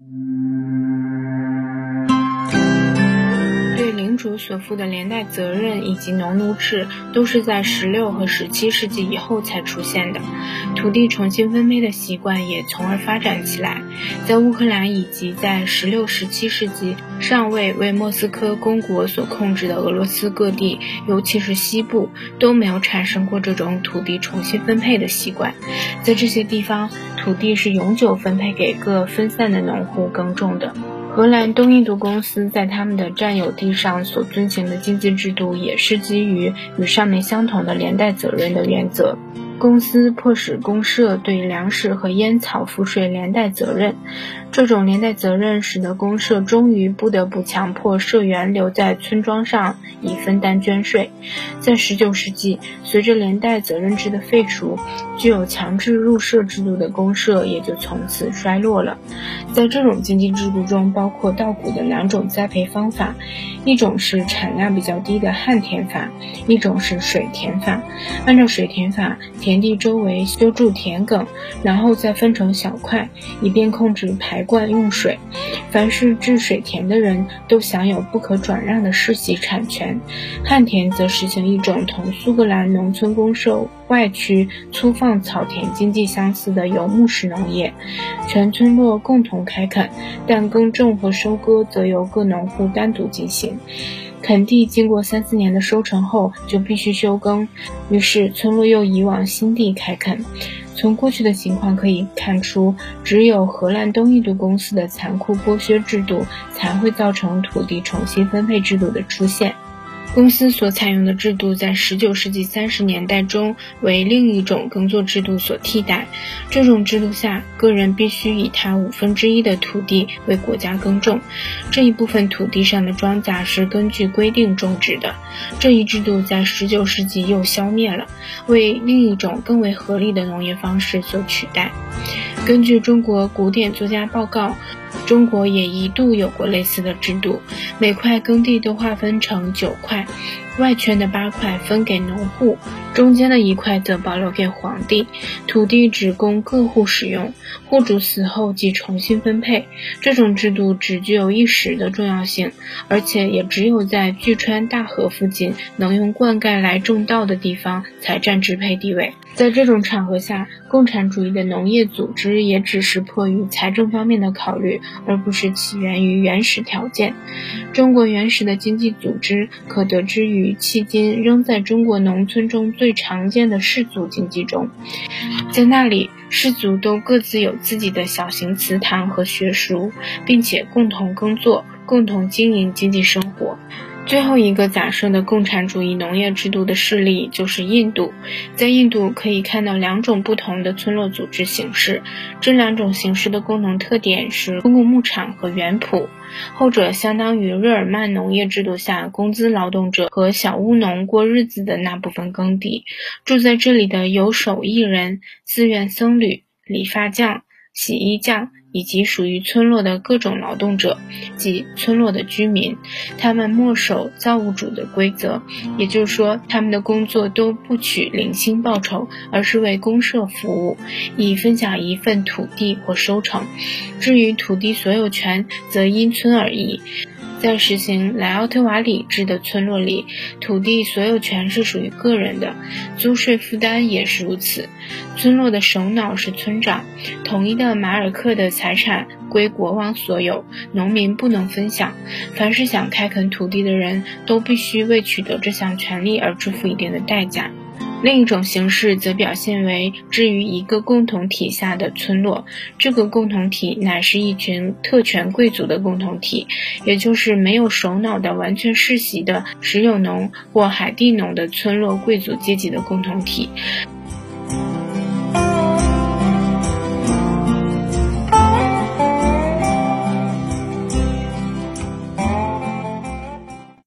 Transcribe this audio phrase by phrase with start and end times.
[0.00, 0.37] Mm-hmm.
[4.36, 10.20] 所负的连带责任以及农奴制都是在十六和十七世纪以后才出现的，
[10.76, 13.82] 土地重新分配的习惯也从而发展起来。
[14.26, 25.54] 在乌克兰以及在十六、十七世纪尚未为莫斯科公国所控制的俄罗斯各地，尤其是西部，都没有产生过这种土地重新分配的习惯。
[26.02, 30.74] 在这些地方，土地是永久分配给各分散的农户耕种的。
[31.18, 39.18] 荷兰东印度公司在他们的占有地上所遵循的经济制度，也是基于与上面相同的连带责任的原则。
[39.58, 43.96] 公司迫使公社对粮食和烟草赋税连带责任，
[44.52, 51.10] 这种连带责任使得公社终于不得不强迫社员留在村庄上以分担捐税。
[51.58, 54.78] 在19世纪，随着连带责任制的废除，
[55.18, 58.96] 具有强制入社制度的公社也就从此衰落了。
[59.52, 63.16] 在这种经济制度中，包括稻谷的两种栽培方法，
[63.64, 66.08] 一种是产量比较低的旱田法，
[66.46, 67.82] 一种是水田法。
[68.24, 69.18] 按照水田法，
[69.48, 71.24] 田地周围修筑田埂，
[71.62, 73.08] 然后再分成小块，
[73.40, 75.18] 以便控制排灌用水。
[75.70, 79.98] 凡是治水田的人都享有不可转让的世袭产权。
[80.44, 87.74] 旱田则实行一种同苏格兰农村公社外区粗放草田经济相似的游牧式农业，
[88.28, 89.90] 全村落共同开垦，
[90.26, 93.58] 但耕种和收割则由各农户单独进行。
[94.20, 97.48] 垦地经过三四年的收成后，就必须休耕，
[97.88, 100.24] 于是村落又移往新地开垦。
[100.74, 109.54] 从过去的情况可以看出，只有荷兰东印度公司的残酷剥削制度，才会造成土地重新分配制度的出现。
[110.14, 116.08] 公司所采用的制度在19世纪30年代中为另一种耕作制度所替代。
[116.50, 121.20] 这种制度下，个人必须以他五分之一的土地为国家耕种，
[121.70, 125.14] 这一部分土地上的庄稼是根据规定种植的。
[125.60, 128.06] 这一制度在19世纪又消灭了，
[128.46, 131.70] 为另一种更为合理的农业方式所取代。
[132.48, 134.56] 根据中国古典作家报告。
[135.06, 137.42] 中国也一度有过类似的制度，
[137.78, 140.06] 每块耕地都划分成九块，
[140.58, 142.58] 外圈的八块分给农户，
[142.94, 145.06] 中间的一块则保留给皇帝，
[145.46, 147.32] 土地只供各户使用，
[147.66, 149.66] 户主死后即重新分配。
[150.00, 152.50] 这种制度只具有一时的重要性，
[152.88, 159.14] 而且也只有在巨川大河附近能用灌溉来种稻的地方才占支配地位。
[159.34, 167.14] 在这种场合下，共产主义的农业组织也只是迫于财政方面的考虑，而不是起源于原始条件。
[167.72, 174.68] 中国原始的经济组织可得知于迄今仍在中国农村中最常见的氏族经济中，
[175.52, 179.92] 在那里，氏族都各自有自己的小型祠堂和学塾，
[180.24, 183.58] 并且共同耕作，共同经营经济生活。
[184.08, 188.14] 最后一个假设的共产主义农业制度的事例就是印度。
[188.54, 192.00] 在印度可以看到两种不同的村落组织形式，
[192.40, 196.08] 这两种形式的共同特点是公共牧场和园圃。
[196.54, 202.86] 后者相当于日耳曼农业制度下工资劳动者和小务农过日子的那部分耕地。
[203.26, 207.42] 住在这里的有手艺人、寺院僧侣、理发匠、
[207.72, 208.50] 洗衣匠。
[208.70, 210.98] 以及属于村落的各种劳动者，
[211.38, 212.76] 即村落的居民，
[213.16, 215.40] 他们默守造物主的规则，
[215.78, 220.76] 也就是说，他们的工作都不取零星报酬，而是为公社服务，
[221.16, 223.46] 以分享一份土地或收成。
[224.00, 226.82] 至于土地所有权，则因村而异。
[227.40, 230.06] 在实行莱奥特瓦里制的村落里，
[230.40, 232.56] 土地所有权是属于个人的，
[232.96, 234.68] 租税负担也是如此。
[235.16, 236.84] 村落的首脑是村长，
[237.24, 241.92] 统一的马尔克的财产归国王所有，农民不能分享。
[242.34, 247.50] 凡是想开垦土地的人都必须为取得这项权利而支付一定的代价。
[248.00, 252.44] 另一种形式则表现为置于一个共同体下的村落，
[252.78, 256.46] 这个共同体乃是一群特权贵族的共同体，
[256.84, 263.48] 也就是没有首脑的完全世袭的只有农或海地农的村落贵族阶级的共同体。